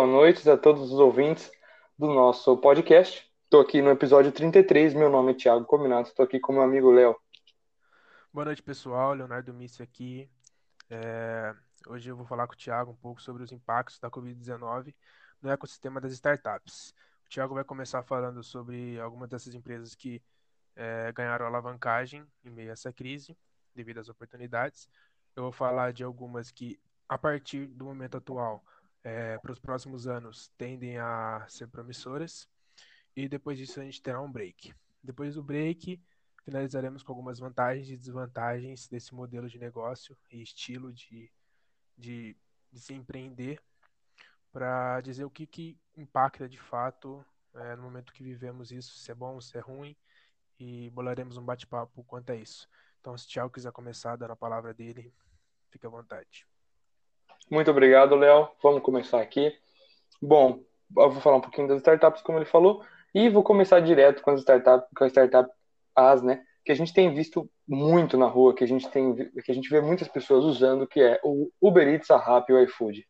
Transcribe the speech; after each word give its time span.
boa 0.00 0.10
noite 0.10 0.48
a 0.48 0.56
todos 0.56 0.90
os 0.90 0.98
ouvintes 0.98 1.52
do 1.98 2.06
nosso 2.06 2.56
podcast. 2.56 3.30
Estou 3.44 3.60
aqui 3.60 3.82
no 3.82 3.90
episódio 3.90 4.32
33, 4.32 4.94
meu 4.94 5.10
nome 5.10 5.32
é 5.32 5.34
Thiago 5.34 5.66
Cominato, 5.66 6.08
estou 6.08 6.24
aqui 6.24 6.40
com 6.40 6.54
meu 6.54 6.62
amigo 6.62 6.90
Léo. 6.90 7.14
Boa 8.32 8.46
noite, 8.46 8.62
pessoal. 8.62 9.12
Leonardo 9.12 9.52
Missi 9.52 9.82
aqui. 9.82 10.26
É, 10.88 11.54
hoje 11.86 12.08
eu 12.08 12.16
vou 12.16 12.24
falar 12.24 12.46
com 12.46 12.54
o 12.54 12.56
Thiago 12.56 12.92
um 12.92 12.96
pouco 12.96 13.20
sobre 13.20 13.42
os 13.42 13.52
impactos 13.52 13.98
da 13.98 14.10
Covid-19 14.10 14.94
no 15.42 15.50
ecossistema 15.50 16.00
das 16.00 16.12
startups. 16.12 16.94
O 17.26 17.28
Thiago 17.28 17.52
vai 17.52 17.64
começar 17.64 18.02
falando 18.02 18.42
sobre 18.42 18.98
algumas 18.98 19.28
dessas 19.28 19.54
empresas 19.54 19.94
que 19.94 20.22
é, 20.74 21.12
ganharam 21.12 21.44
alavancagem 21.44 22.24
em 22.42 22.48
meio 22.48 22.70
a 22.70 22.72
essa 22.72 22.90
crise, 22.90 23.36
devido 23.74 24.00
às 24.00 24.08
oportunidades. 24.08 24.88
Eu 25.36 25.42
vou 25.42 25.52
falar 25.52 25.92
de 25.92 26.02
algumas 26.02 26.50
que, 26.50 26.80
a 27.06 27.18
partir 27.18 27.66
do 27.66 27.84
momento 27.84 28.16
atual, 28.16 28.64
é, 29.02 29.38
para 29.38 29.52
os 29.52 29.58
próximos 29.58 30.06
anos, 30.06 30.52
tendem 30.56 30.98
a 30.98 31.44
ser 31.48 31.68
promissoras. 31.68 32.48
E 33.16 33.28
depois 33.28 33.58
disso 33.58 33.80
a 33.80 33.84
gente 33.84 34.02
terá 34.02 34.20
um 34.20 34.30
break. 34.30 34.74
Depois 35.02 35.34
do 35.34 35.42
break, 35.42 36.00
finalizaremos 36.44 37.02
com 37.02 37.12
algumas 37.12 37.38
vantagens 37.38 37.90
e 37.90 37.96
desvantagens 37.96 38.88
desse 38.88 39.14
modelo 39.14 39.48
de 39.48 39.58
negócio 39.58 40.16
e 40.30 40.42
estilo 40.42 40.92
de, 40.92 41.30
de, 41.96 42.36
de 42.72 42.80
se 42.80 42.94
empreender, 42.94 43.60
para 44.52 45.00
dizer 45.00 45.24
o 45.24 45.30
que, 45.30 45.46
que 45.46 45.78
impacta 45.96 46.48
de 46.48 46.58
fato 46.58 47.24
é, 47.54 47.76
no 47.76 47.82
momento 47.82 48.12
que 48.12 48.22
vivemos 48.22 48.70
isso, 48.70 48.96
se 48.98 49.10
é 49.10 49.14
bom, 49.14 49.40
se 49.40 49.56
é 49.56 49.60
ruim, 49.60 49.96
e 50.58 50.90
bolaremos 50.90 51.36
um 51.36 51.44
bate-papo 51.44 52.04
quanto 52.04 52.30
a 52.30 52.36
isso. 52.36 52.68
Então, 53.00 53.16
se 53.16 53.26
o 53.26 53.28
Thiago 53.28 53.50
quiser 53.50 53.72
começar 53.72 54.16
dando 54.16 54.32
a 54.32 54.36
palavra 54.36 54.74
dele, 54.74 55.12
fique 55.70 55.86
à 55.86 55.90
vontade. 55.90 56.49
Muito 57.48 57.70
obrigado, 57.70 58.16
Léo. 58.16 58.48
Vamos 58.62 58.82
começar 58.82 59.20
aqui. 59.20 59.52
Bom, 60.20 60.60
eu 60.96 61.10
vou 61.10 61.20
falar 61.20 61.36
um 61.36 61.40
pouquinho 61.40 61.68
das 61.68 61.78
startups, 61.78 62.22
como 62.22 62.38
ele 62.38 62.44
falou, 62.44 62.84
e 63.14 63.28
vou 63.28 63.42
começar 63.42 63.80
direto 63.80 64.22
com 64.22 64.30
as 64.30 64.40
startups, 64.40 64.88
com 64.96 65.04
a 65.04 65.08
startup 65.08 65.50
as, 65.94 66.22
né, 66.22 66.42
que 66.64 66.72
a 66.72 66.74
gente 66.74 66.92
tem 66.92 67.12
visto 67.12 67.50
muito 67.66 68.16
na 68.16 68.26
rua, 68.26 68.54
que 68.54 68.64
a 68.64 68.66
gente 68.66 68.88
tem, 68.90 69.14
que 69.14 69.50
a 69.50 69.54
gente 69.54 69.68
vê 69.68 69.80
muitas 69.80 70.08
pessoas 70.08 70.44
usando, 70.44 70.86
que 70.86 71.00
é 71.00 71.20
o 71.24 71.50
Uber 71.60 71.86
Eats, 71.88 72.10
a 72.10 72.16
Rappi 72.16 72.52
e 72.52 72.56
o 72.56 72.62
iFood, 72.62 73.06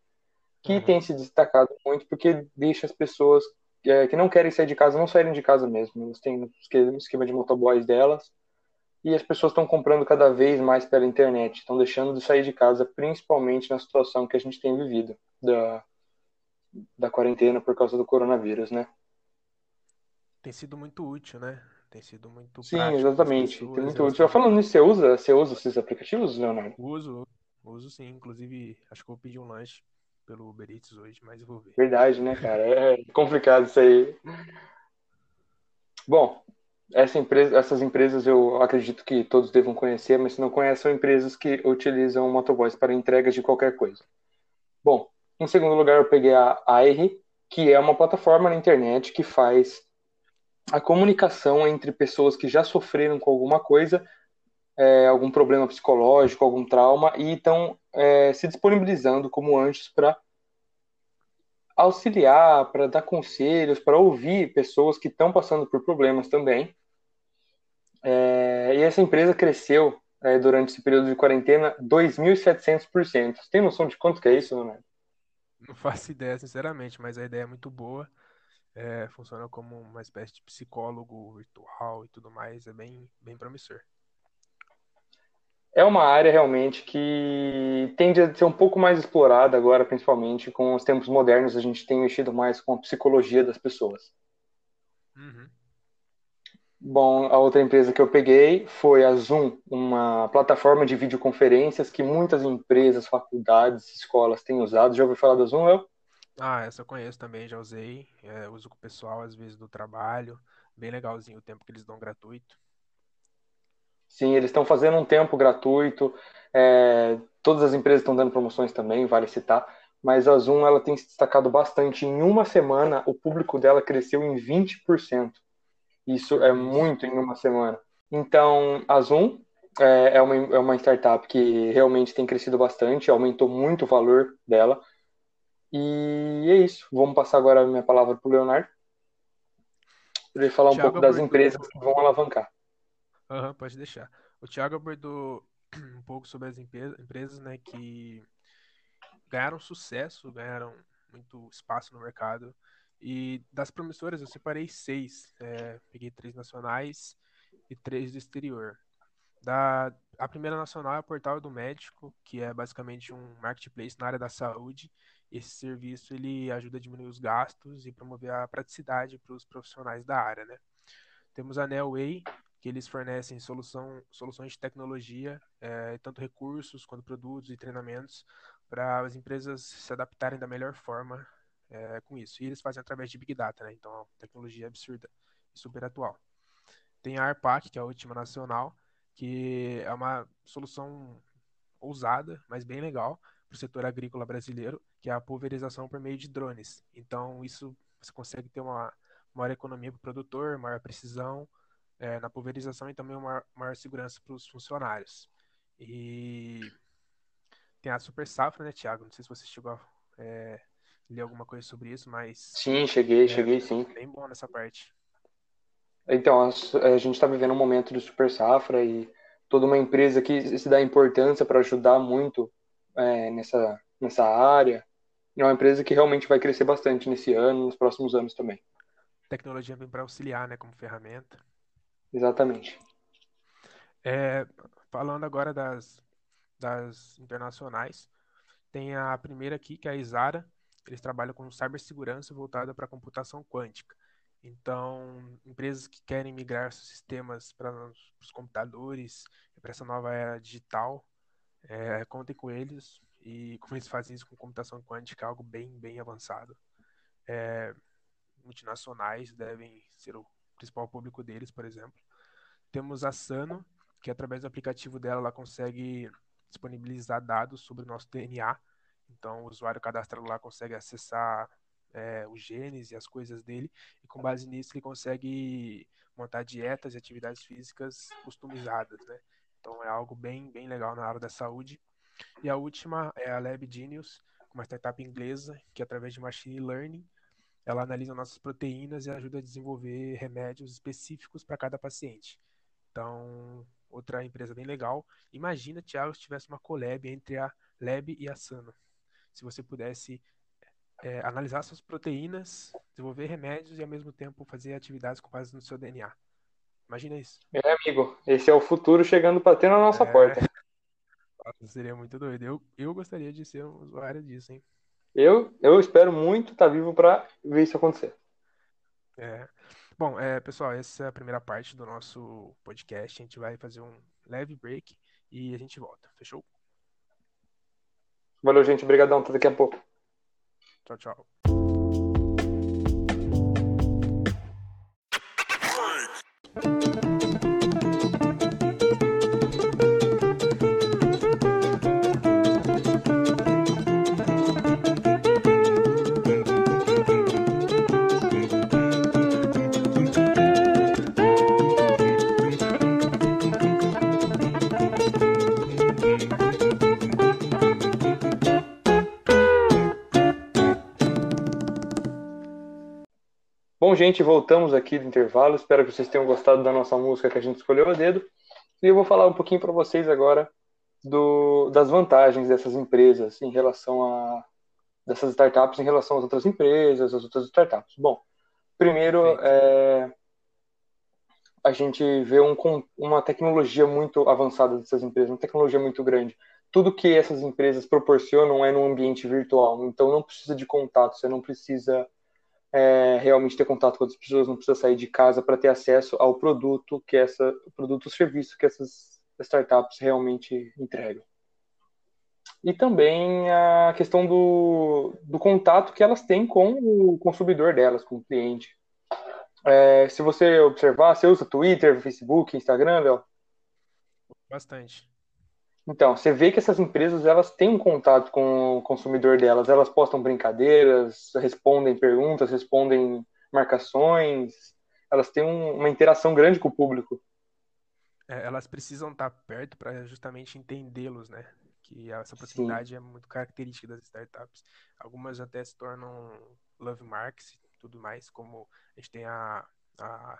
que 0.63 0.75
uhum. 0.75 0.81
tem 0.83 1.01
se 1.01 1.13
destacado 1.15 1.71
muito 1.85 2.07
porque 2.07 2.47
deixa 2.57 2.87
as 2.87 2.93
pessoas 2.93 3.43
é, 3.85 4.07
que 4.07 4.17
não 4.17 4.29
querem 4.29 4.51
sair 4.51 4.67
de 4.67 4.75
casa 4.75 4.99
não 4.99 5.07
saírem 5.07 5.33
de 5.33 5.43
casa 5.43 5.67
mesmo. 5.67 6.05
Eles 6.07 6.21
têm 6.21 6.39
um 6.39 6.97
esquema 6.97 7.25
de 7.25 7.33
motoboys 7.33 7.87
delas 7.87 8.31
e 9.03 9.15
as 9.15 9.23
pessoas 9.23 9.53
estão 9.53 9.67
comprando 9.67 10.05
cada 10.05 10.33
vez 10.33 10.61
mais 10.61 10.85
pela 10.85 11.07
internet, 11.07 11.59
estão 11.59 11.79
deixando 11.79 12.15
de 12.15 12.21
sair 12.21 12.43
de 12.43 12.53
casa, 12.53 12.85
principalmente 12.85 13.71
na 13.71 13.79
situação 13.79 14.27
que 14.27 14.37
a 14.37 14.41
gente 14.41 14.61
tem 14.61 14.77
vivido 14.77 15.17
da, 15.43 15.83
da 16.99 17.11
quarentena 17.11 17.61
por 17.61 17.75
causa 17.75 17.97
do 17.97 18.05
coronavírus, 18.05 18.71
né? 18.71 18.87
Tem 20.43 20.53
sido 20.53 20.77
muito 20.77 21.07
útil, 21.07 21.41
né? 21.41 21.63
Tem 21.91 22.01
sido 22.01 22.31
muito 22.31 22.63
Sim, 22.63 22.95
exatamente. 22.95 23.59
Pessoas, 23.59 23.75
Tem 23.75 23.85
muito 23.85 24.05
útil. 24.05 24.29
Falando 24.29 24.57
nisso, 24.57 24.71
você 24.71 24.81
usa, 24.81 25.19
você 25.19 25.33
usa 25.33 25.55
esses 25.55 25.77
aplicativos, 25.77 26.39
Leonardo? 26.39 26.75
Uso, 26.79 27.27
uso 27.65 27.91
sim. 27.91 28.09
Inclusive, 28.09 28.79
acho 28.91 29.05
que 29.05 29.11
eu 29.11 29.15
vou 29.17 29.21
pedir 29.21 29.39
um 29.39 29.47
lanche 29.47 29.83
pelo 30.25 30.49
Uber 30.49 30.71
Eats 30.71 30.93
hoje, 30.93 31.19
mas 31.23 31.43
vou 31.43 31.61
ver. 31.61 31.75
Verdade, 31.77 32.21
né, 32.23 32.37
cara? 32.37 32.63
É 32.63 33.05
complicado 33.13 33.67
isso 33.67 33.81
aí. 33.81 34.17
Bom, 36.07 36.43
essa 36.93 37.19
empresa, 37.19 37.57
essas 37.57 37.83
empresas 37.83 38.27
eu 38.27 38.61
acredito 38.63 39.05
que 39.05 39.25
todos 39.25 39.51
devam 39.51 39.75
conhecer, 39.75 40.19
mas 40.19 40.35
se 40.35 40.41
não 40.41 40.51
conhecem, 40.51 40.83
são 40.83 40.93
empresas 40.93 41.37
que 41.37 41.61
utilizam 41.65 42.31
motoboys 42.31 42.75
para 42.75 42.93
entregas 42.93 43.35
de 43.35 43.43
qualquer 43.43 43.77
coisa. 43.77 44.05
Bom, 44.83 45.09
em 45.39 45.47
segundo 45.47 45.75
lugar, 45.75 45.97
eu 45.97 46.09
peguei 46.09 46.35
a 46.35 46.61
AR, 46.67 47.11
que 47.49 47.73
é 47.73 47.79
uma 47.79 47.95
plataforma 47.95 48.51
na 48.51 48.57
internet 48.57 49.13
que 49.13 49.23
faz 49.23 49.83
a 50.73 50.81
comunicação 50.81 51.67
entre 51.67 51.93
pessoas 51.93 52.37
que 52.37 52.49
já 52.49 52.63
sofreram 52.63 53.19
com 53.19 53.31
alguma 53.31 53.61
coisa, 53.61 54.07
é, 54.77 55.07
algum 55.07 55.31
problema 55.31 55.67
psicológico, 55.67 56.45
algum 56.45 56.65
trauma, 56.65 57.13
e 57.17 57.35
estão 57.35 57.79
é, 57.93 58.33
se 58.33 58.47
disponibilizando 58.47 59.29
como 59.29 59.59
antes 59.59 59.89
para 59.89 60.17
auxiliar, 61.77 62.71
para 62.71 62.87
dar 62.87 63.03
conselhos, 63.03 63.81
para 63.81 63.99
ouvir 63.99 64.53
pessoas 64.53 64.99
que 64.99 65.09
estão 65.09 65.33
passando 65.33 65.67
por 65.67 65.85
problemas 65.85 66.29
também. 66.29 66.75
É, 68.03 68.75
e 68.77 68.83
essa 68.83 69.01
empresa 69.01 69.35
cresceu 69.35 70.01
é, 70.23 70.39
durante 70.39 70.71
esse 70.71 70.83
período 70.83 71.07
de 71.07 71.17
quarentena 71.17 71.75
2.700%. 71.81 73.37
Você 73.37 73.51
tem 73.51 73.61
noção 73.61 73.87
de 73.87 73.97
quanto 73.97 74.21
que 74.21 74.29
é 74.29 74.37
isso, 74.37 74.55
Leonardo? 74.55 74.85
Não 75.69 75.75
faço 75.75 76.11
ideia, 76.11 76.39
sinceramente, 76.39 77.01
mas 77.01 77.19
a 77.19 77.25
ideia 77.25 77.43
é 77.43 77.47
muito 77.47 77.71
boa 77.71 78.09
é, 78.75 79.09
funciona 79.09 79.49
como 79.49 79.81
uma 79.81 80.03
espécie 80.03 80.35
de 80.35 80.43
psicólogo 80.43 81.35
virtual 81.37 82.05
e 82.05 82.09
tudo 82.09 82.31
mais, 82.31 82.67
é 82.67 82.73
bem, 82.73 83.09
bem 83.21 83.37
promissor. 83.37 83.81
É 85.75 85.85
uma 85.85 86.03
área 86.03 86.33
realmente 86.33 86.83
que 86.83 87.95
tende 87.97 88.21
a 88.21 88.35
ser 88.35 88.45
um 88.45 88.53
pouco 88.53 88.79
mais 88.79 88.99
explorada 88.99 89.57
agora, 89.57 89.85
principalmente 89.85 90.51
com 90.51 90.75
os 90.75 90.83
tempos 90.83 91.07
modernos, 91.07 91.57
a 91.57 91.61
gente 91.61 91.87
tem 91.87 92.01
mexido 92.01 92.33
mais 92.33 92.61
com 92.61 92.75
a 92.75 92.81
psicologia 92.81 93.45
das 93.45 93.57
pessoas. 93.57 94.13
Uhum. 95.17 95.49
Bom, 96.83 97.27
a 97.27 97.37
outra 97.37 97.61
empresa 97.61 97.93
que 97.93 98.01
eu 98.01 98.09
peguei 98.09 98.67
foi 98.67 99.05
a 99.05 99.15
Zoom, 99.15 99.59
uma 99.71 100.29
plataforma 100.29 100.87
de 100.87 100.97
videoconferências 100.97 101.91
que 101.91 102.03
muitas 102.03 102.43
empresas, 102.43 103.07
faculdades, 103.07 103.95
escolas 103.95 104.43
têm 104.43 104.63
usado. 104.63 104.95
Já 104.95 105.03
ouviu 105.03 105.17
falar 105.17 105.35
da 105.35 105.45
Zoom, 105.45 105.69
eu? 105.69 105.87
Ah, 106.41 106.65
essa 106.65 106.81
eu 106.81 106.87
conheço 106.87 107.19
também, 107.19 107.47
já 107.47 107.59
usei. 107.59 108.09
É, 108.23 108.49
uso 108.49 108.67
com 108.71 108.77
o 108.77 108.81
pessoal, 108.81 109.21
às 109.21 109.35
vezes, 109.35 109.59
do 109.59 109.69
trabalho. 109.69 110.39
Bem 110.75 110.91
legalzinho 110.91 111.37
o 111.37 111.43
tempo 111.43 111.63
que 111.67 111.71
eles 111.71 111.85
dão 111.85 111.99
gratuito. 111.99 112.57
Sim, 114.09 114.35
eles 114.35 114.49
estão 114.49 114.65
fazendo 114.65 114.97
um 114.97 115.05
tempo 115.05 115.37
gratuito. 115.37 116.15
É, 116.55 117.19
todas 117.43 117.63
as 117.63 117.75
empresas 117.75 118.01
estão 118.01 118.17
dando 118.17 118.31
promoções 118.31 118.73
também, 118.73 119.05
vale 119.05 119.29
citar. 119.29 119.67
Mas 120.03 120.27
a 120.27 120.39
Zoom 120.39 120.67
ela 120.67 120.81
tem 120.81 120.97
se 120.97 121.07
destacado 121.07 121.51
bastante. 121.51 122.07
Em 122.07 122.23
uma 122.23 122.47
semana, 122.47 123.03
o 123.05 123.13
público 123.13 123.59
dela 123.59 123.83
cresceu 123.83 124.23
em 124.23 124.37
20%. 124.37 125.33
Isso 126.15 126.43
é 126.43 126.53
muito 126.53 127.07
em 127.07 127.13
uma 127.13 127.37
semana. 127.37 127.79
Então, 128.11 128.85
a 128.89 129.01
Zoom 129.01 129.41
é, 129.79 130.17
é 130.17 130.23
uma, 130.23 130.35
é 130.35 130.59
uma 130.59 130.75
startup 130.77 131.27
que 131.29 131.71
realmente 131.71 132.13
tem 132.15 132.27
crescido 132.27 132.59
bastante, 132.59 133.11
aumentou 133.11 133.49
muito 133.49 133.85
o 133.85 133.89
valor 133.89 134.37
dela. 134.47 134.81
E 135.73 136.47
é 136.49 136.57
isso. 136.57 136.89
Vamos 136.93 137.15
passar 137.15 137.39
agora 137.39 137.61
a 137.61 137.67
minha 137.67 137.83
palavra 137.83 138.17
para 138.17 138.29
o 138.29 138.33
Leonardo. 138.33 138.69
Para 140.33 140.43
ele 140.43 140.53
falar 140.53 140.71
um 140.71 140.77
pouco 140.77 141.01
das 141.01 141.19
empresas 141.19 141.67
que 141.69 141.79
vão 141.79 141.99
alavancar. 141.99 142.51
Uhum, 143.31 143.55
pode 143.55 143.77
deixar. 143.77 144.11
O 144.41 144.49
Thiago 144.49 144.75
abordou 144.75 145.45
um 145.97 146.03
pouco 146.03 146.27
sobre 146.27 146.49
as 146.49 146.59
empresas 146.59 147.39
né, 147.41 147.57
que 147.59 148.25
ganharam 149.29 149.61
sucesso, 149.61 150.33
ganharam 150.33 150.75
muito 151.13 151.49
espaço 151.53 151.95
no 151.95 152.01
mercado. 152.01 152.55
E 153.01 153.43
das 153.53 153.71
promissoras 153.71 154.21
eu 154.21 154.27
separei 154.27 154.69
seis. 154.69 155.35
É, 155.41 155.81
peguei 155.91 156.11
três 156.11 156.35
nacionais 156.35 157.17
e 157.69 157.77
três 157.77 158.13
do 158.13 158.19
exterior. 158.19 158.79
Da, 159.43 159.93
a 160.19 160.29
primeira 160.29 160.57
nacional 160.57 160.95
é 160.95 160.99
o 160.99 161.03
Portal 161.03 161.41
do 161.41 161.51
Médico, 161.51 162.15
que 162.25 162.41
é 162.41 162.53
basicamente 162.53 163.13
um 163.13 163.35
marketplace 163.41 163.99
na 163.99 164.07
área 164.07 164.19
da 164.19 164.29
saúde 164.29 164.91
esse 165.31 165.51
serviço 165.51 166.13
ele 166.13 166.51
ajuda 166.51 166.79
a 166.79 166.81
diminuir 166.81 167.07
os 167.07 167.19
gastos 167.19 167.87
e 167.87 167.93
promover 167.93 168.31
a 168.33 168.49
praticidade 168.49 169.19
para 169.19 169.35
os 169.35 169.45
profissionais 169.45 170.05
da 170.05 170.17
área, 170.17 170.45
né? 170.45 170.59
Temos 171.33 171.57
a 171.57 171.67
Nelway, 171.67 172.25
que 172.61 172.69
eles 172.69 172.89
fornecem 172.89 173.39
solução, 173.39 174.03
soluções 174.11 174.53
de 174.53 174.59
tecnologia, 174.59 175.41
é, 175.61 175.97
tanto 175.99 176.21
recursos 176.21 176.85
quanto 176.85 177.05
produtos 177.05 177.51
e 177.51 177.57
treinamentos 177.57 178.27
para 178.69 179.07
as 179.07 179.15
empresas 179.15 179.63
se 179.63 179.93
adaptarem 179.93 180.39
da 180.39 180.49
melhor 180.49 180.75
forma 180.75 181.25
é, 181.71 182.01
com 182.03 182.19
isso. 182.19 182.43
E 182.43 182.47
eles 182.47 182.61
fazem 182.61 182.81
através 182.81 183.11
de 183.11 183.19
Big 183.19 183.35
Data, 183.35 183.65
né? 183.65 183.73
Então, 183.73 184.07
tecnologia 184.19 184.67
absurda 184.67 185.09
e 185.55 185.59
super 185.59 185.85
atual. 185.85 186.19
Tem 187.03 187.19
a 187.19 187.25
ARPAC, 187.25 187.71
que 187.71 187.79
é 187.79 187.83
a 187.83 187.85
última 187.85 188.15
nacional, 188.15 188.77
que 189.15 189.81
é 189.85 189.93
uma 189.93 190.29
solução 190.45 191.23
ousada, 191.81 192.43
mas 192.49 192.65
bem 192.65 192.81
legal, 192.81 193.21
para 193.49 193.57
o 193.57 193.59
setor 193.59 193.87
agrícola 193.87 194.27
brasileiro, 194.27 194.83
que 195.01 195.09
é 195.09 195.13
a 195.13 195.21
pulverização 195.21 195.89
por 195.89 195.99
meio 195.99 196.19
de 196.19 196.29
drones. 196.29 196.85
Então, 196.95 197.45
isso 197.45 197.77
você 198.01 198.13
consegue 198.13 198.49
ter 198.49 198.61
uma 198.61 198.93
maior 199.35 199.51
economia 199.51 199.91
para 199.91 199.99
o 199.99 200.01
produtor, 200.01 200.59
maior 200.59 200.81
precisão 200.81 201.49
é, 201.99 202.19
na 202.21 202.31
pulverização 202.31 202.89
e 202.89 202.95
também 202.95 203.17
uma 203.17 203.45
maior 203.55 203.77
segurança 203.77 204.21
para 204.21 204.35
os 204.35 204.47
funcionários. 204.47 205.29
E 205.79 206.61
tem 207.81 207.93
a 207.93 207.99
Super 207.99 208.27
Safra, 208.27 208.65
né, 208.65 208.73
Thiago? 208.73 209.05
Não 209.05 209.11
sei 209.13 209.23
se 209.23 209.29
você 209.29 209.47
chegou 209.47 209.73
a 209.73 209.81
é, 210.19 210.61
ler 211.11 211.23
alguma 211.23 211.45
coisa 211.45 211.67
sobre 211.67 211.91
isso, 211.91 212.09
mas. 212.09 212.39
Sim, 212.39 212.87
cheguei, 212.87 213.25
é, 213.25 213.29
cheguei 213.29 213.61
sim. 213.61 213.85
Bem 213.95 214.09
bom 214.09 214.27
nessa 214.29 214.49
parte. 214.49 214.95
Então, 216.09 216.41
a, 216.43 216.49
a 216.87 216.99
gente 216.99 217.15
está 217.15 217.27
vivendo 217.27 217.53
um 217.53 217.57
momento 217.57 217.93
de 217.93 218.01
Super 218.01 218.31
Safra 218.31 218.85
e 218.85 219.11
toda 219.49 219.67
uma 219.67 219.77
empresa 219.77 220.23
que 220.23 220.59
se 220.59 220.69
dá 220.69 220.81
importância 220.81 221.45
para 221.45 221.59
ajudar 221.59 221.99
muito 221.99 222.51
é, 222.97 223.31
nessa, 223.31 223.81
nessa 224.01 224.25
área, 224.25 224.85
é 225.37 225.45
uma 225.45 225.53
empresa 225.53 225.83
que 225.83 225.95
realmente 225.95 226.29
vai 226.29 226.39
crescer 226.39 226.65
bastante 226.65 227.09
nesse 227.09 227.33
ano, 227.35 227.67
nos 227.67 227.77
próximos 227.77 228.15
anos 228.15 228.35
também. 228.35 228.61
Tecnologia 229.29 229.77
vem 229.77 229.89
para 229.89 230.03
auxiliar, 230.03 230.49
né, 230.49 230.57
como 230.57 230.73
ferramenta. 230.75 231.39
Exatamente. 232.13 232.79
É, 234.05 234.47
falando 234.91 235.25
agora 235.25 235.55
das, 235.55 236.03
das 236.59 237.19
internacionais, 237.19 238.09
tem 238.73 238.95
a 238.95 239.17
primeira 239.19 239.57
aqui, 239.57 239.77
que 239.77 239.89
é 239.89 239.93
a 239.93 239.97
Isara. 239.97 240.47
Eles 240.87 241.01
trabalham 241.01 241.35
com 241.35 241.51
cibersegurança 241.51 242.35
voltada 242.35 242.75
para 242.75 242.87
computação 242.87 243.45
quântica. 243.45 243.95
Então, 244.43 245.39
empresas 245.45 245.87
que 245.87 246.03
querem 246.03 246.33
migrar 246.33 246.73
seus 246.73 246.89
sistemas 246.89 247.53
para 247.53 247.71
os 248.21 248.31
computadores, 248.31 249.25
para 249.61 249.71
essa 249.71 249.85
nova 249.85 250.15
era 250.15 250.39
digital, 250.39 251.05
é, 251.65 252.05
contem 252.07 252.35
com 252.35 252.51
eles. 252.51 253.01
E 253.21 253.59
como 253.59 253.77
eles 253.77 253.87
fazem 253.87 254.15
isso 254.15 254.27
com 254.27 254.37
computação 254.37 254.83
quântica, 254.83 255.27
é 255.27 255.29
algo 255.29 255.43
bem, 255.43 255.79
bem 255.79 256.01
avançado. 256.01 256.57
É, 257.29 257.75
multinacionais 258.43 259.33
devem 259.33 259.85
ser 259.95 260.17
o 260.17 260.27
principal 260.57 260.89
público 260.89 261.23
deles, 261.23 261.51
por 261.51 261.65
exemplo. 261.65 262.01
Temos 262.73 263.05
a 263.05 263.13
Sano, 263.13 263.65
que 264.03 264.11
através 264.11 264.41
do 264.43 264.47
aplicativo 264.47 264.99
dela 264.99 265.21
ela 265.21 265.33
consegue 265.33 266.11
disponibilizar 266.49 267.25
dados 267.25 267.61
sobre 267.61 267.85
o 267.85 267.89
nosso 267.89 268.09
DNA. 268.11 268.59
Então, 269.19 269.45
o 269.45 269.49
usuário 269.49 269.81
cadastrado 269.81 270.27
lá 270.27 270.39
consegue 270.39 270.75
acessar 270.75 271.49
é, 271.93 272.27
os 272.29 272.41
genes 272.41 272.91
e 272.91 272.97
as 272.97 273.07
coisas 273.07 273.43
dele, 273.43 273.71
e 274.03 274.07
com 274.07 274.21
base 274.21 274.47
nisso 274.47 274.73
ele 274.75 274.83
consegue 274.83 275.87
montar 276.17 276.43
dietas 276.43 276.95
e 276.95 276.99
atividades 276.99 277.43
físicas 277.43 278.09
customizadas, 278.25 279.05
né? 279.07 279.19
Então 279.61 279.83
é 279.85 279.89
algo 279.89 280.15
bem, 280.15 280.51
bem 280.51 280.69
legal 280.69 280.95
na 280.95 281.05
área 281.05 281.21
da 281.21 281.29
saúde. 281.29 281.81
E 282.43 282.49
a 282.49 282.57
última 282.57 283.13
é 283.17 283.31
a 283.31 283.39
Lab 283.39 283.67
Genius, 283.71 284.23
uma 284.55 284.65
startup 284.65 285.03
inglesa 285.03 285.61
que 285.73 285.83
através 285.83 286.13
de 286.15 286.21
machine 286.21 286.61
learning 286.61 287.07
ela 287.65 287.83
analisa 287.83 288.15
nossas 288.15 288.39
proteínas 288.39 289.07
e 289.07 289.11
ajuda 289.11 289.39
a 289.39 289.43
desenvolver 289.43 290.17
remédios 290.17 290.73
específicos 290.73 291.45
para 291.45 291.57
cada 291.57 291.79
paciente. 291.79 292.39
Então, 292.91 293.67
outra 293.89 294.25
empresa 294.25 294.55
bem 294.55 294.65
legal. 294.65 295.07
Imagina, 295.33 295.83
Thiago, 295.83 296.15
se 296.15 296.23
tivesse 296.23 296.49
uma 296.49 296.59
collab 296.59 297.07
entre 297.09 297.37
a 297.37 297.53
Lab 297.81 298.17
e 298.19 298.29
a 298.29 298.35
Sano. 298.35 298.75
Se 299.33 299.45
você 299.45 299.63
pudesse 299.63 300.21
é, 301.03 301.21
analisar 301.21 301.63
suas 301.63 301.81
proteínas, 301.81 302.73
desenvolver 302.91 303.27
remédios 303.27 303.79
e 303.79 303.83
ao 303.83 303.89
mesmo 303.89 304.13
tempo 304.13 304.45
fazer 304.45 304.75
atividades 304.75 305.21
com 305.21 305.31
base 305.31 305.55
no 305.55 305.61
seu 305.61 305.79
DNA. 305.79 306.13
Imagina 306.89 307.17
isso. 307.17 307.39
É, 307.53 307.61
amigo, 307.73 308.19
esse 308.27 308.51
é 308.51 308.55
o 308.55 308.61
futuro 308.61 309.05
chegando 309.05 309.41
para 309.41 309.57
ter 309.57 309.69
na 309.69 309.79
nossa 309.79 310.05
é... 310.05 310.13
porta. 310.13 310.41
Seria 311.67 311.95
muito 311.95 312.19
doido. 312.19 312.45
Eu, 312.45 312.63
eu 312.77 312.93
gostaria 312.93 313.33
de 313.33 313.45
ser 313.45 313.65
um 313.65 313.83
usuário 313.83 314.23
disso, 314.23 314.53
hein? 314.53 314.63
Eu, 315.15 315.53
eu 315.61 315.81
espero 315.81 316.13
muito 316.13 316.53
estar 316.53 316.67
tá 316.67 316.73
vivo 316.73 316.95
para 316.95 317.27
ver 317.45 317.63
isso 317.63 317.77
acontecer. 317.77 318.15
É. 319.19 319.49
Bom, 319.99 320.19
é, 320.19 320.41
pessoal, 320.41 320.73
essa 320.73 321.05
é 321.05 321.07
a 321.09 321.13
primeira 321.13 321.41
parte 321.41 321.77
do 321.77 321.85
nosso 321.85 322.55
podcast. 322.65 323.21
A 323.21 323.25
gente 323.25 323.39
vai 323.39 323.57
fazer 323.57 323.81
um 323.81 323.93
leve 324.27 324.57
break 324.57 324.97
e 325.31 325.55
a 325.55 325.59
gente 325.59 325.79
volta. 325.81 326.09
Fechou? 326.17 326.45
Valeu, 328.43 328.65
gente. 328.65 328.85
Obrigadão. 328.85 329.21
Até 329.21 329.33
daqui 329.33 329.47
a 329.47 329.51
pouco. 329.51 329.79
Tchau, 330.85 330.97
tchau. 330.97 331.60
Bom, 363.91 363.97
gente, 363.97 364.23
voltamos 364.23 364.73
aqui 364.73 365.01
do 365.01 365.09
intervalo. 365.09 365.57
Espero 365.57 365.85
que 365.85 365.91
vocês 365.91 366.07
tenham 366.07 366.25
gostado 366.25 366.63
da 366.63 366.73
nossa 366.73 366.97
música 366.97 367.29
que 367.29 367.37
a 367.37 367.41
gente 367.41 367.57
escolheu 367.57 367.91
a 367.91 367.93
dedo. 367.93 368.25
E 368.81 368.87
eu 368.87 368.95
vou 368.95 369.05
falar 369.05 369.27
um 369.27 369.33
pouquinho 369.33 369.61
para 369.61 369.73
vocês 369.73 370.09
agora 370.09 370.49
do, 371.03 371.71
das 371.71 371.91
vantagens 371.91 372.47
dessas 372.47 372.75
empresas 372.75 373.43
em 373.43 373.51
relação 373.51 374.05
a 374.05 374.45
dessas 375.05 375.31
startups 375.31 375.81
em 375.81 375.83
relação 375.83 376.19
às 376.19 376.23
outras 376.23 376.47
empresas, 376.47 377.13
às 377.13 377.25
outras 377.25 377.47
startups. 377.47 377.97
Bom, 377.99 378.23
primeiro 378.79 379.27
é, 379.41 380.13
a 381.65 381.73
gente 381.73 382.23
vê 382.23 382.41
um, 382.41 382.57
uma 382.97 383.21
tecnologia 383.21 383.89
muito 383.89 384.29
avançada 384.29 384.79
dessas 384.79 385.03
empresas, 385.03 385.31
uma 385.31 385.37
tecnologia 385.37 385.81
muito 385.81 386.05
grande. 386.05 386.39
Tudo 386.71 386.95
que 386.95 387.13
essas 387.13 387.43
empresas 387.43 387.85
proporcionam 387.87 388.65
é 388.65 388.71
no 388.71 388.85
ambiente 388.85 389.27
virtual, 389.27 389.85
então 389.85 390.13
não 390.13 390.23
precisa 390.23 390.55
de 390.55 390.65
contato, 390.65 391.19
você 391.19 391.29
não 391.29 391.41
precisa 391.41 392.07
é, 392.73 393.19
realmente 393.19 393.57
ter 393.57 393.65
contato 393.65 393.99
com 393.99 394.05
outras 394.05 394.19
pessoas, 394.19 394.47
não 394.47 394.57
precisa 394.57 394.79
sair 394.79 394.97
de 394.97 395.07
casa 395.07 395.43
para 395.43 395.57
ter 395.57 395.69
acesso 395.69 396.17
ao 396.21 396.37
produto 396.37 397.03
que 397.07 397.17
essa 397.17 397.53
produto 397.77 398.07
ou 398.07 398.13
serviço 398.13 398.57
que 398.57 398.67
essas 398.67 399.21
startups 399.41 399.99
realmente 399.99 400.73
entregam. 400.79 401.25
E 402.63 402.73
também 402.75 403.51
a 403.51 403.95
questão 403.97 404.27
do, 404.27 405.15
do 405.23 405.39
contato 405.39 405.93
que 405.93 406.03
elas 406.03 406.23
têm 406.23 406.47
com 406.47 406.73
o 406.75 407.19
consumidor 407.19 407.75
delas, 407.75 408.05
com 408.05 408.17
o 408.17 408.25
cliente. 408.25 408.77
É, 409.67 410.09
se 410.09 410.23
você 410.23 410.61
observar, 410.61 411.15
você 411.15 411.27
usa 411.27 411.45
Twitter, 411.45 412.01
Facebook, 412.01 412.57
Instagram, 412.57 413.01
Léo? 413.01 413.25
Bastante. 414.49 415.10
Então, 415.89 416.17
você 416.17 416.33
vê 416.33 416.53
que 416.53 416.59
essas 416.59 416.79
empresas 416.79 417.25
elas 417.25 417.51
têm 417.51 417.69
um 417.69 417.79
contato 417.79 418.31
com 418.31 418.79
o 418.79 418.83
consumidor 418.83 419.39
delas, 419.39 419.69
elas 419.69 419.89
postam 419.89 420.23
brincadeiras, 420.23 421.31
respondem 421.37 421.99
perguntas, 421.99 422.51
respondem 422.51 423.27
marcações, 423.53 424.75
elas 425.11 425.31
têm 425.31 425.43
um, 425.43 425.77
uma 425.77 425.89
interação 425.89 426.35
grande 426.35 426.61
com 426.61 426.69
o 426.69 426.73
público. 426.73 427.21
É, 428.29 428.47
elas 428.47 428.67
precisam 428.67 429.11
estar 429.11 429.31
perto 429.31 429.77
para 429.77 430.05
justamente 430.07 430.57
entendê-los, 430.57 431.29
né? 431.29 431.45
Que 431.83 432.13
essa 432.13 432.37
proximidade 432.37 432.91
Sim. 432.91 432.97
é 432.97 433.01
muito 433.01 433.27
característica 433.27 433.89
das 433.89 434.05
startups. 434.05 434.65
Algumas 434.99 435.41
até 435.41 435.65
se 435.65 435.77
tornam 435.77 436.31
love 436.79 437.03
marks 437.03 437.55
e 437.55 437.59
tudo 437.81 437.99
mais, 437.99 438.31
como 438.31 438.69
a 438.97 439.01
gente 439.01 439.11
tem 439.11 439.25
a, 439.25 439.67
a 439.99 440.39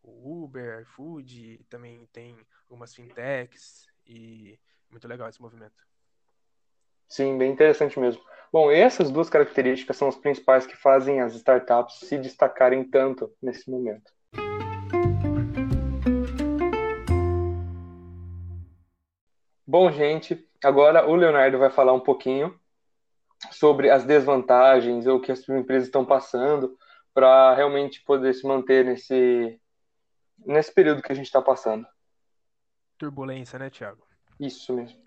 o 0.00 0.44
Uber, 0.44 0.80
iFood, 0.82 1.64
também 1.68 2.06
tem 2.12 2.38
algumas 2.62 2.94
fintechs, 2.94 3.86
e 4.08 4.58
muito 4.90 5.06
legal 5.06 5.28
esse 5.28 5.40
movimento. 5.40 5.74
Sim, 7.08 7.38
bem 7.38 7.52
interessante 7.52 7.98
mesmo. 7.98 8.22
Bom, 8.52 8.70
essas 8.70 9.10
duas 9.10 9.28
características 9.28 9.96
são 9.96 10.08
as 10.08 10.16
principais 10.16 10.66
que 10.66 10.76
fazem 10.76 11.20
as 11.20 11.34
startups 11.34 12.00
se 12.00 12.16
destacarem 12.18 12.82
tanto 12.84 13.30
nesse 13.42 13.70
momento. 13.70 14.10
Bom, 19.66 19.92
gente, 19.92 20.48
agora 20.64 21.06
o 21.06 21.14
Leonardo 21.14 21.58
vai 21.58 21.68
falar 21.68 21.92
um 21.92 22.00
pouquinho 22.00 22.58
sobre 23.50 23.90
as 23.90 24.04
desvantagens 24.04 25.06
ou 25.06 25.16
o 25.16 25.20
que 25.20 25.30
as 25.30 25.46
empresas 25.46 25.88
estão 25.88 26.06
passando 26.06 26.76
para 27.12 27.54
realmente 27.54 28.02
poder 28.02 28.32
se 28.32 28.46
manter 28.46 28.84
nesse, 28.84 29.60
nesse 30.38 30.72
período 30.72 31.02
que 31.02 31.12
a 31.12 31.14
gente 31.14 31.26
está 31.26 31.42
passando 31.42 31.86
turbulência, 32.98 33.58
né, 33.58 33.70
Thiago? 33.70 34.06
Isso 34.38 34.74
mesmo. 34.74 35.00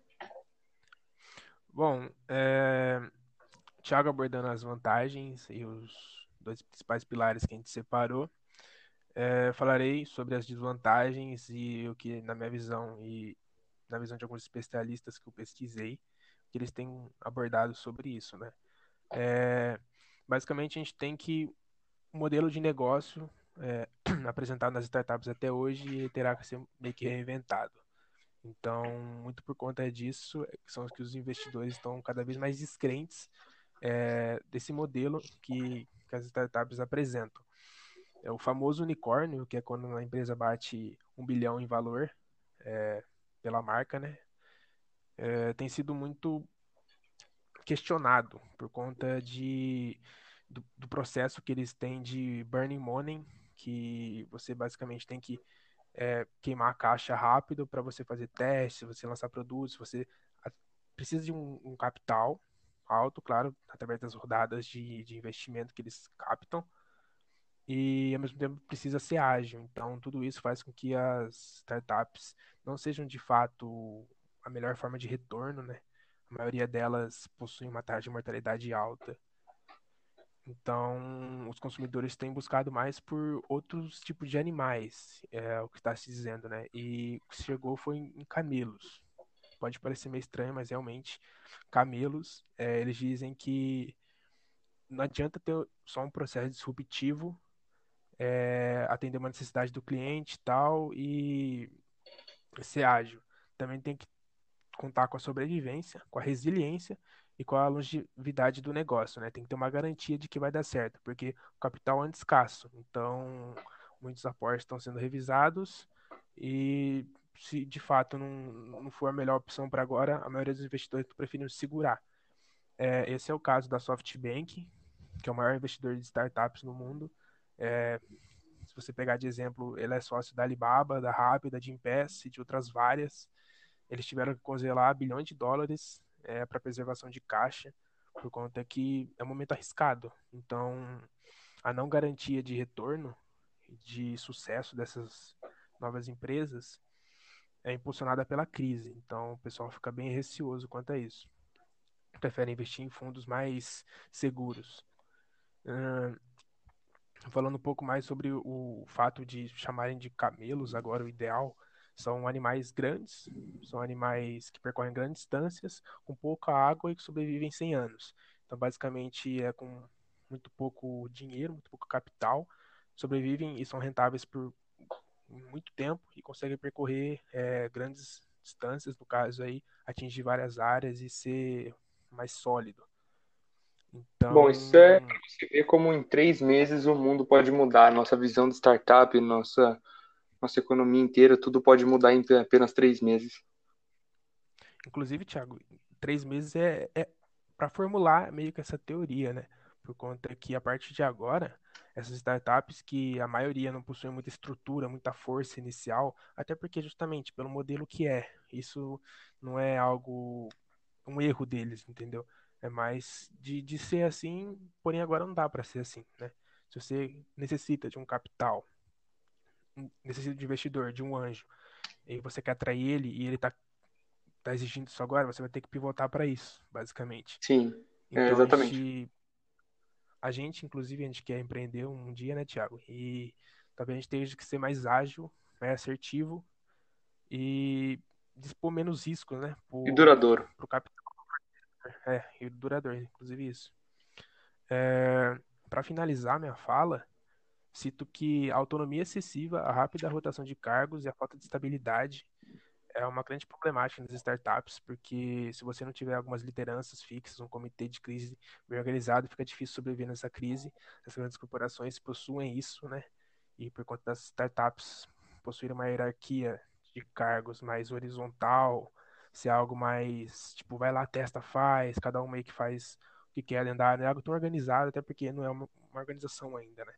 Bom, 1.74 2.10
é... 2.28 3.00
Thiago 3.84 4.10
abordando 4.10 4.48
as 4.48 4.62
vantagens 4.62 5.48
e 5.50 5.66
os 5.66 6.28
dois 6.40 6.62
principais 6.62 7.04
pilares 7.04 7.46
que 7.46 7.54
a 7.54 7.58
gente 7.58 7.70
separou. 7.70 8.30
É, 9.14 9.52
falarei 9.54 10.06
sobre 10.06 10.36
as 10.36 10.46
desvantagens 10.46 11.50
e 11.50 11.88
o 11.90 11.96
que, 11.96 12.22
na 12.22 12.34
minha 12.34 12.50
visão 12.50 13.04
e 13.04 13.38
na 13.90 14.00
visão 14.00 14.18
de 14.18 14.24
alguns 14.24 14.44
especialistas 14.44 15.18
que 15.18 15.28
eu 15.28 15.34
pesquisei, 15.34 16.00
que 16.50 16.58
eles 16.58 16.72
têm 16.72 17.10
abordado 17.20 17.74
sobre 17.74 18.10
isso, 18.10 18.38
né? 18.38 18.54
É, 19.14 19.78
basicamente, 20.28 20.80
a 20.80 20.82
gente 20.82 20.96
tem 20.96 21.18
que 21.18 21.54
o 22.14 22.18
modelo 22.18 22.50
de 22.50 22.62
negócio 22.62 23.30
é, 23.60 23.88
apresentado 24.28 24.74
nas 24.74 24.86
startups 24.86 25.28
até 25.28 25.52
hoje 25.52 26.10
terá 26.10 26.36
que 26.36 26.48
ser 26.48 26.62
meio 26.80 26.94
que 26.94 27.08
reinventado. 27.08 27.74
Então, 28.44 28.84
muito 29.24 29.44
por 29.44 29.56
conta 29.56 29.92
disso, 29.92 30.44
é 30.46 30.58
são 30.66 30.88
que 30.88 31.02
os 31.02 31.16
investidores 31.16 31.76
estão 31.76 32.02
cada 32.02 32.24
vez 32.24 32.38
mais 32.38 32.58
descrentes 32.58 33.30
é, 33.82 34.42
desse 34.50 34.74
modelo 34.74 35.22
que, 35.42 35.88
que, 36.10 36.16
as 36.16 36.26
startups 36.26 36.80
apresentam. 36.80 37.42
É 38.24 38.32
o 38.32 38.38
famoso 38.38 38.84
unicórnio, 38.84 39.46
que 39.46 39.58
é 39.58 39.62
quando 39.62 39.96
a 39.96 40.04
empresa 40.04 40.36
bate 40.36 40.98
um 41.18 41.26
bilhão 41.26 41.60
em 41.60 41.66
valor 41.66 42.10
é, 42.62 43.04
pela 43.42 43.62
marca, 43.62 44.00
né? 44.00 44.18
É, 45.18 45.54
tem 45.54 45.70
sido 45.70 45.94
muito 45.94 46.44
questionado 47.66 48.42
por 48.58 48.70
conta 48.70 49.22
de, 49.22 50.00
do, 50.50 50.64
do, 50.78 50.88
processo 50.88 51.42
que 51.42 51.52
eles 51.52 51.74
têm 51.74 52.02
de 52.02 52.44
burning 52.46 52.80
money, 52.80 53.26
que 53.56 54.28
você 54.32 54.56
basicamente 54.56 55.06
tem 55.06 55.20
que 55.20 55.40
é, 55.94 56.26
queimar 56.42 56.72
a 56.72 56.74
caixa 56.74 57.16
rápido 57.16 57.68
para 57.68 57.82
você 57.82 58.04
fazer 58.04 58.28
testes, 58.28 58.88
você 58.88 59.06
lançar 59.06 59.30
produtos, 59.30 59.78
você 59.78 60.08
precisa 60.96 61.24
de 61.24 61.32
um, 61.32 61.60
um 61.64 61.76
capital 61.76 62.40
alto, 62.86 63.22
claro, 63.22 63.56
através 63.68 64.00
das 64.00 64.14
rodadas 64.14 64.66
de, 64.66 65.04
de 65.04 65.18
investimento 65.18 65.74
que 65.74 65.82
eles 65.82 66.08
captam, 66.18 66.64
e 67.68 68.14
ao 68.14 68.22
mesmo 68.22 68.38
tempo 68.38 68.60
precisa 68.68 69.00
ser 69.00 69.18
ágil. 69.18 69.62
Então, 69.72 70.00
tudo 70.00 70.24
isso 70.24 70.42
faz 70.42 70.62
com 70.62 70.74
que 70.74 70.94
as 70.94 71.58
startups 71.60 72.36
não 72.66 72.78
sejam 72.78 73.06
de 73.06 73.18
fato 73.18 74.08
a 74.44 74.50
melhor 74.50 74.76
forma 74.76 74.98
de 74.98 75.08
retorno, 75.08 75.64
né? 75.64 75.80
A 76.30 76.36
maioria 76.36 76.68
delas 76.68 77.28
possuem 77.38 77.70
uma 77.70 77.82
taxa 77.82 78.02
de 78.02 78.10
mortalidade 78.10 78.74
alta. 78.74 79.18
Então, 80.52 81.50
os 81.50 81.60
consumidores 81.60 82.16
têm 82.16 82.34
buscado 82.34 82.72
mais 82.72 83.00
por 83.00 83.42
outros 83.48 84.02
tipos 84.02 84.30
de 84.30 84.38
animais, 84.38 85.26
é 85.32 85.62
o 85.62 85.70
que 85.70 85.78
está 85.78 85.96
se 85.96 86.10
dizendo, 86.10 86.50
né? 86.50 86.66
E 86.74 87.22
o 87.24 87.30
que 87.30 87.42
chegou 87.42 87.78
foi 87.78 87.98
em 87.98 88.26
camelos. 88.26 89.02
Pode 89.60 89.80
parecer 89.80 90.10
meio 90.10 90.20
estranho, 90.20 90.54
mas 90.54 90.70
realmente, 90.70 91.22
camelos, 91.70 92.46
é, 92.58 92.82
eles 92.82 92.98
dizem 92.98 93.34
que 93.34 93.96
não 94.90 95.06
adianta 95.06 95.40
ter 95.40 95.56
só 95.86 96.04
um 96.04 96.12
processo 96.12 96.50
disruptivo, 96.50 97.40
é, 98.20 98.86
atender 98.90 99.18
uma 99.18 99.30
necessidade 99.30 99.72
do 99.72 99.82
cliente 99.82 100.36
e 100.36 100.40
tal, 100.40 100.94
e 100.94 101.72
ser 102.62 102.84
ágil. 102.84 103.22
Também 103.58 103.80
tem 103.80 103.96
que 103.96 104.06
contar 104.78 105.08
com 105.08 105.16
a 105.16 105.20
sobrevivência, 105.20 106.02
com 106.10 106.20
a 106.20 106.22
resiliência 106.22 106.98
e 107.42 107.44
com 107.44 107.56
a 107.56 107.68
longevidade 107.68 108.62
do 108.62 108.72
negócio, 108.72 109.20
né? 109.20 109.32
Tem 109.32 109.42
que 109.42 109.50
ter 109.50 109.56
uma 109.56 109.70
garantia 109.70 110.16
de 110.16 110.28
que 110.28 110.38
vai 110.38 110.52
dar 110.52 110.62
certo, 110.62 111.00
porque 111.04 111.36
o 111.56 111.60
capital 111.60 112.06
é 112.06 112.10
escasso. 112.12 112.70
Então, 112.76 113.56
muitos 114.00 114.24
aportes 114.28 114.64
estão 114.64 114.80
sendo 114.80 115.00
revisados 115.00 115.90
e 116.38 117.04
se 117.40 117.66
de 117.66 117.80
fato 117.80 118.16
não, 118.16 118.28
não 118.84 118.92
for 118.92 119.08
a 119.08 119.12
melhor 119.12 119.38
opção 119.38 119.68
para 119.68 119.82
agora, 119.82 120.18
a 120.20 120.30
maioria 120.30 120.54
dos 120.54 120.64
investidores 120.64 121.12
preferindo 121.18 121.50
segurar. 121.50 122.00
É, 122.78 123.12
esse 123.12 123.32
é 123.32 123.34
o 123.34 123.40
caso 123.40 123.68
da 123.68 123.80
SoftBank, 123.80 124.70
que 125.24 125.28
é 125.28 125.32
o 125.32 125.36
maior 125.36 125.56
investidor 125.56 125.96
de 125.96 126.04
startups 126.04 126.62
no 126.62 126.76
mundo. 126.76 127.10
É, 127.58 128.00
se 128.68 128.76
você 128.76 128.94
pegar 128.94 129.18
de 129.18 129.26
exemplo, 129.26 129.80
ele 129.80 129.96
é 129.96 130.00
sócio 130.00 130.36
da 130.36 130.44
Alibaba, 130.44 131.02
da 131.02 131.12
Rappi, 131.12 131.50
da 131.50 131.60
Gympass 131.60 132.24
e 132.24 132.30
de 132.30 132.40
outras 132.40 132.70
várias. 132.70 133.28
Eles 133.90 134.06
tiveram 134.06 134.36
que 134.36 134.42
congelar 134.42 134.94
bilhões 134.94 135.26
de 135.26 135.34
dólares 135.34 136.00
é, 136.24 136.46
para 136.46 136.60
preservação 136.60 137.10
de 137.10 137.20
caixa, 137.22 137.74
por 138.14 138.30
conta 138.30 138.64
que 138.64 139.14
é 139.18 139.24
um 139.24 139.28
momento 139.28 139.52
arriscado. 139.52 140.12
Então, 140.32 141.02
a 141.64 141.72
não 141.72 141.90
garantia 141.90 142.42
de 142.42 142.56
retorno, 142.56 143.16
de 143.70 144.18
sucesso 144.18 144.76
dessas 144.76 145.36
novas 145.80 146.08
empresas, 146.08 146.80
é 147.64 147.74
impulsionada 147.74 148.26
pela 148.26 148.46
crise. 148.46 148.94
Então, 148.98 149.34
o 149.34 149.38
pessoal 149.38 149.72
fica 149.72 149.92
bem 149.92 150.10
receoso 150.14 150.68
quanto 150.68 150.94
a 150.94 150.98
isso. 150.98 151.30
Prefere 152.20 152.52
investir 152.52 152.86
em 152.86 152.90
fundos 152.90 153.26
mais 153.26 153.86
seguros. 154.12 154.86
Uh, 155.66 156.20
falando 157.30 157.56
um 157.56 157.60
pouco 157.60 157.86
mais 157.86 158.06
sobre 158.06 158.32
o 158.32 158.84
fato 158.88 159.26
de 159.26 159.48
chamarem 159.50 159.98
de 159.98 160.10
camelos, 160.10 160.74
agora 160.74 161.04
o 161.04 161.10
ideal 161.10 161.56
são 162.02 162.28
animais 162.28 162.72
grandes, 162.72 163.30
são 163.64 163.82
animais 163.82 164.50
que 164.50 164.60
percorrem 164.60 164.94
grandes 164.94 165.22
distâncias, 165.22 165.82
com 166.04 166.16
pouca 166.16 166.52
água 166.52 166.92
e 166.92 166.96
que 166.96 167.04
sobrevivem 167.04 167.52
100 167.52 167.76
anos. 167.76 168.16
Então, 168.46 168.58
basicamente, 168.58 169.42
é 169.42 169.52
com 169.54 169.84
muito 170.30 170.50
pouco 170.52 171.08
dinheiro, 171.10 171.54
muito 171.54 171.70
pouco 171.70 171.88
capital, 171.88 172.48
sobrevivem 172.96 173.62
e 173.62 173.66
são 173.66 173.80
rentáveis 173.80 174.26
por 174.26 174.54
muito 175.30 175.72
tempo 175.74 176.02
e 176.16 176.22
conseguem 176.22 176.58
percorrer 176.58 177.22
é, 177.32 177.70
grandes 177.70 178.22
distâncias, 178.44 178.98
no 178.98 179.06
caso 179.06 179.44
aí, 179.44 179.64
atingir 179.86 180.24
várias 180.24 180.60
áreas 180.60 181.00
e 181.00 181.10
ser 181.10 181.74
mais 182.10 182.32
sólido. 182.32 182.84
Então... 183.94 184.34
Bom, 184.34 184.50
isso 184.50 184.76
é 184.76 185.00
você 185.00 185.46
ver 185.48 185.64
como 185.66 185.94
em 185.94 186.04
três 186.04 186.42
meses 186.42 186.86
o 186.86 186.96
mundo 186.96 187.26
pode 187.26 187.52
mudar, 187.52 187.92
nossa 187.92 188.18
visão 188.18 188.50
de 188.50 188.56
startup, 188.56 189.20
nossa 189.20 189.80
nossa 190.42 190.60
economia 190.60 191.02
inteira, 191.02 191.40
tudo 191.40 191.62
pode 191.62 191.86
mudar 191.86 192.14
em 192.14 192.24
apenas 192.40 192.74
três 192.74 193.00
meses. 193.02 193.44
Inclusive, 194.88 195.24
Thiago, 195.24 195.60
três 196.00 196.24
meses 196.24 196.56
é, 196.56 196.90
é 196.96 197.08
para 197.56 197.70
formular 197.70 198.32
meio 198.32 198.52
que 198.52 198.60
essa 198.60 198.78
teoria, 198.78 199.32
né? 199.34 199.46
Por 199.84 199.94
conta 199.94 200.34
que 200.36 200.56
a 200.56 200.62
partir 200.62 200.94
de 200.94 201.04
agora, 201.04 201.60
essas 201.96 202.16
startups 202.16 202.82
que 202.82 203.20
a 203.20 203.28
maioria 203.28 203.72
não 203.72 203.84
possuem 203.84 204.12
muita 204.12 204.30
estrutura, 204.30 204.90
muita 204.90 205.14
força 205.14 205.60
inicial, 205.60 206.16
até 206.36 206.56
porque 206.56 206.82
justamente 206.82 207.34
pelo 207.34 207.50
modelo 207.50 207.86
que 207.86 208.08
é, 208.08 208.28
isso 208.52 209.00
não 209.42 209.60
é 209.60 209.78
algo 209.78 210.50
um 211.06 211.22
erro 211.22 211.46
deles, 211.46 211.88
entendeu? 211.88 212.26
É 212.62 212.70
mais 212.70 213.30
de, 213.40 213.62
de 213.62 213.78
ser 213.78 214.04
assim, 214.04 214.58
porém 214.84 215.02
agora 215.02 215.26
não 215.26 215.34
dá 215.34 215.48
para 215.50 215.64
ser 215.64 215.80
assim, 215.80 216.06
né? 216.20 216.32
Se 216.70 216.80
você 216.80 217.16
necessita 217.36 217.90
de 217.90 218.00
um 218.00 218.06
capital 218.06 218.66
necessita 220.04 220.36
de 220.36 220.46
investidor, 220.46 220.92
de 220.92 221.04
um 221.04 221.16
anjo, 221.16 221.46
e 222.06 222.20
você 222.20 222.42
quer 222.42 222.52
atrair 222.52 222.90
ele 222.90 223.10
e 223.10 223.26
ele 223.26 223.36
está 223.36 223.54
tá 224.44 224.54
exigindo 224.54 224.88
isso 224.88 225.02
agora, 225.04 225.28
você 225.28 225.42
vai 225.42 225.50
ter 225.50 225.62
que 225.62 225.68
pivotar 225.68 226.10
para 226.10 226.26
isso, 226.26 226.62
basicamente. 226.72 227.38
Sim, 227.42 227.74
é, 228.12 228.28
então, 228.28 228.32
exatamente. 228.32 228.76
A 228.76 228.78
gente, 228.78 229.12
a 230.22 230.32
gente, 230.32 230.66
inclusive, 230.66 231.04
a 231.04 231.08
gente 231.08 231.24
quer 231.24 231.40
empreender 231.40 231.86
um 231.86 232.14
dia, 232.14 232.36
né, 232.36 232.46
Thiago? 232.46 232.80
E 232.88 233.34
talvez 233.76 233.98
a 233.98 234.02
gente 234.02 234.10
tenha 234.10 234.26
que 234.26 234.46
ser 234.46 234.58
mais 234.58 234.86
ágil, 234.86 235.32
mais 235.60 235.74
assertivo 235.74 236.46
e 237.30 238.00
dispor 238.36 238.72
menos 238.72 239.06
risco, 239.06 239.36
né? 239.36 239.56
Por, 239.70 239.88
e 239.88 239.92
duradouro. 239.92 240.48
Pro 240.58 240.68
capital. 240.68 241.02
É, 242.06 242.24
e 242.40 242.50
duradouro, 242.50 242.98
inclusive 242.98 243.48
isso. 243.48 243.74
É, 244.70 245.40
para 245.70 245.84
finalizar 245.84 246.40
minha 246.40 246.56
fala, 246.56 247.06
Cito 247.74 248.06
que 248.06 248.52
a 248.52 248.56
autonomia 248.56 249.02
excessiva, 249.02 249.62
a 249.62 249.72
rápida 249.72 250.10
rotação 250.10 250.44
de 250.44 250.56
cargos 250.56 251.06
e 251.06 251.10
a 251.10 251.14
falta 251.14 251.38
de 251.38 251.44
estabilidade 251.44 252.28
é 252.94 253.06
uma 253.06 253.24
grande 253.24 253.48
problemática 253.48 254.02
nas 254.02 254.12
startups, 254.12 254.80
porque 254.80 255.52
se 255.54 255.64
você 255.64 255.86
não 255.86 255.94
tiver 255.94 256.14
algumas 256.14 256.42
lideranças 256.42 257.02
fixas, 257.02 257.40
um 257.40 257.48
comitê 257.48 257.88
de 257.88 258.02
crise 258.02 258.38
bem 258.68 258.78
organizado, 258.80 259.30
fica 259.30 259.46
difícil 259.46 259.76
sobreviver 259.76 260.08
nessa 260.08 260.30
crise. 260.30 260.74
As 261.06 261.16
grandes 261.16 261.38
corporações 261.38 262.00
possuem 262.00 262.58
isso, 262.58 262.88
né? 262.90 263.04
E 263.58 263.70
por 263.70 263.86
conta 263.86 264.04
das 264.06 264.24
startups 264.26 265.08
possuírem 265.44 265.76
uma 265.76 265.88
hierarquia 265.88 266.62
de 266.94 267.02
cargos 267.14 267.62
mais 267.62 267.92
horizontal, 267.92 268.92
ser 269.32 269.50
algo 269.50 269.76
mais, 269.76 270.54
tipo, 270.56 270.78
vai 270.78 270.92
lá, 270.92 271.06
testa, 271.06 271.42
faz, 271.42 271.98
cada 271.98 272.22
um 272.22 272.28
meio 272.28 272.44
que 272.44 272.52
faz 272.52 272.98
o 273.30 273.34
que 273.34 273.42
quer 273.42 273.64
dentro 273.64 273.84
é 273.84 274.06
algo 274.06 274.22
tão 274.22 274.34
organizado, 274.34 274.90
até 274.90 275.02
porque 275.02 275.32
não 275.32 275.44
é 275.44 275.50
uma, 275.50 275.70
uma 275.92 276.00
organização 276.02 276.56
ainda, 276.58 276.84
né? 276.84 276.94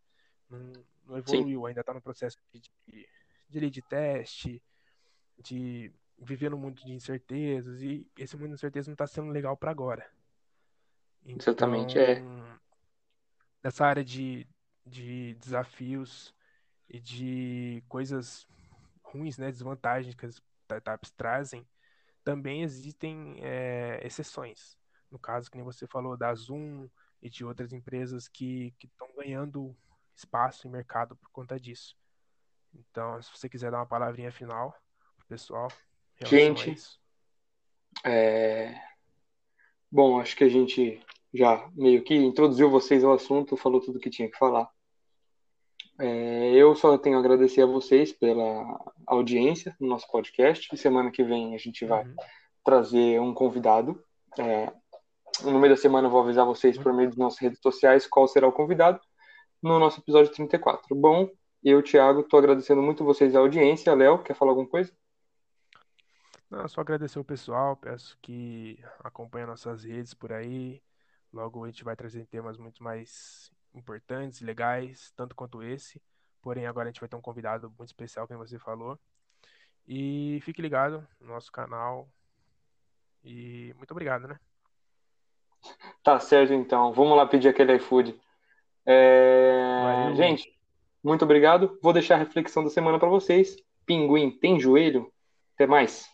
Não, 0.60 0.74
não 1.06 1.18
evoluiu, 1.18 1.62
Sim. 1.62 1.68
ainda 1.68 1.82
está 1.82 1.94
no 1.94 2.02
processo 2.02 2.38
de, 2.52 2.62
de, 2.88 3.08
de 3.50 3.60
lead 3.60 3.82
teste, 3.84 4.62
de 5.38 5.92
viver 6.18 6.50
no 6.50 6.58
mundo 6.58 6.82
de 6.82 6.94
incertezas, 6.94 7.82
e 7.82 8.08
esse 8.18 8.36
mundo 8.36 8.50
de 8.50 8.54
incertezas 8.56 8.88
não 8.88 8.94
está 8.94 9.08
sendo 9.08 9.32
legal 9.32 9.58
para 9.58 9.72
agora. 9.72 10.10
Então, 11.26 11.54
Exatamente, 11.54 11.98
é. 11.98 12.22
Nessa 13.64 13.86
área 13.86 14.04
de, 14.04 14.48
de 14.86 15.36
desafios 15.36 16.34
e 16.90 17.00
de 17.00 17.84
coisas 17.88 18.48
ruins, 19.02 19.38
né, 19.38 19.52
desvantagens 19.52 20.16
que 20.16 20.26
as 20.26 20.42
startups 20.64 21.12
trazem, 21.12 21.66
também 22.24 22.64
existem 22.64 23.38
é, 23.42 24.00
exceções. 24.06 24.78
No 25.10 25.20
caso, 25.20 25.50
que 25.50 25.58
nem 25.58 25.66
você 25.66 25.86
falou 25.88 26.18
da 26.18 26.34
Zoom 26.34 26.90
e 27.22 27.30
de 27.30 27.46
outras 27.46 27.72
empresas 27.72 28.28
que 28.28 28.74
estão 28.84 29.08
ganhando 29.16 29.76
espaço 30.16 30.68
e 30.68 30.70
mercado 30.70 31.16
por 31.16 31.30
conta 31.32 31.60
disso. 31.60 31.96
Então, 32.74 33.22
se 33.22 33.32
você 33.32 33.48
quiser 33.48 33.72
dar 33.72 33.80
uma 33.80 33.86
palavrinha 33.86 34.32
final 34.32 34.76
pro 35.18 35.28
pessoal. 35.28 35.68
Gente, 36.26 36.76
é... 38.04 38.76
bom, 39.92 40.20
acho 40.20 40.36
que 40.36 40.44
a 40.44 40.50
gente 40.50 41.02
já 41.34 41.70
meio 41.74 42.04
que 42.04 42.16
introduziu 42.16 42.70
vocês 42.70 43.04
ao 43.04 43.14
assunto, 43.14 43.58
falou 43.58 43.82
tudo 43.82 44.00
que 44.00 44.10
tinha 44.10 44.30
que 44.30 44.38
falar. 44.38 44.70
É, 46.00 46.52
eu 46.54 46.76
só 46.76 46.98
tenho 46.98 47.18
a 47.18 47.20
agradecer 47.20 47.62
a 47.62 47.68
vocês 47.68 48.12
pela 48.12 48.94
audiência 49.06 49.76
no 49.80 49.88
nosso 49.88 50.08
podcast. 50.10 50.76
Semana 50.78 51.12
que 51.12 51.24
vem 51.24 51.54
a 51.54 51.58
gente 51.58 51.86
vai 51.86 52.04
uhum. 52.04 52.16
trazer 52.64 53.20
um 53.20 53.34
convidado. 53.34 54.04
É, 54.40 54.72
no 55.44 55.60
meio 55.60 55.76
da 55.76 55.82
semana 55.82 56.08
eu 56.08 56.12
vou 56.12 56.22
avisar 56.22 56.46
vocês 56.46 56.78
por 56.78 56.94
meio 56.94 57.10
das 57.10 57.18
nossas 57.18 57.40
redes 57.40 57.60
sociais 57.62 58.08
qual 58.08 58.28
será 58.28 58.48
o 58.48 58.52
convidado 58.52 59.00
no 59.64 59.80
nosso 59.80 60.02
episódio 60.02 60.30
34. 60.34 60.94
Bom, 60.94 61.30
eu, 61.64 61.82
Thiago, 61.82 62.20
estou 62.20 62.38
agradecendo 62.38 62.82
muito 62.82 63.06
vocês 63.06 63.34
a 63.34 63.40
audiência. 63.40 63.96
Léo, 63.96 64.22
quer 64.22 64.36
falar 64.36 64.52
alguma 64.52 64.68
coisa? 64.68 64.92
Não, 66.50 66.68
só 66.68 66.82
agradecer 66.82 67.18
o 67.18 67.24
pessoal, 67.24 67.78
peço 67.78 68.18
que 68.22 68.78
acompanhe 69.00 69.46
nossas 69.46 69.86
redes 69.86 70.14
por 70.14 70.34
aí. 70.34 70.84
Logo 71.32 71.64
a 71.64 71.68
gente 71.68 71.84
vai 71.84 71.96
trazer 71.96 72.26
temas 72.26 72.58
muito 72.58 72.84
mais 72.84 73.50
importantes, 73.74 74.42
legais, 74.42 75.14
tanto 75.16 75.34
quanto 75.34 75.64
esse. 75.64 76.02
Porém, 76.42 76.68
agora 76.68 76.90
a 76.90 76.92
gente 76.92 77.00
vai 77.00 77.08
ter 77.08 77.16
um 77.16 77.22
convidado 77.22 77.70
muito 77.80 77.90
especial, 77.90 78.28
como 78.28 78.46
você 78.46 78.60
falou. 78.60 79.00
E 79.88 80.40
fique 80.44 80.62
ligado 80.62 81.08
no 81.22 81.28
nosso 81.28 81.50
canal. 81.50 82.10
E 83.24 83.74
muito 83.78 83.92
obrigado, 83.92 84.28
né? 84.28 84.38
Tá 86.04 86.20
certo, 86.20 86.52
então. 86.52 86.92
Vamos 86.92 87.16
lá 87.16 87.26
pedir 87.26 87.48
aquele 87.48 87.76
iFood. 87.78 88.22
É... 88.86 90.12
Gente, 90.16 90.54
muito 91.04 91.24
obrigado. 91.26 91.78
Vou 91.82 91.94
deixar 91.94 92.16
a 92.16 92.20
reflexão 92.20 92.64
da 92.64 92.70
semana 92.70 93.00
para 93.00 93.10
vocês. 93.10 93.56
Pinguim 93.86 94.32
tem 94.32 94.60
joelho? 94.60 95.12
Até 95.56 95.68
mais. 95.68 96.06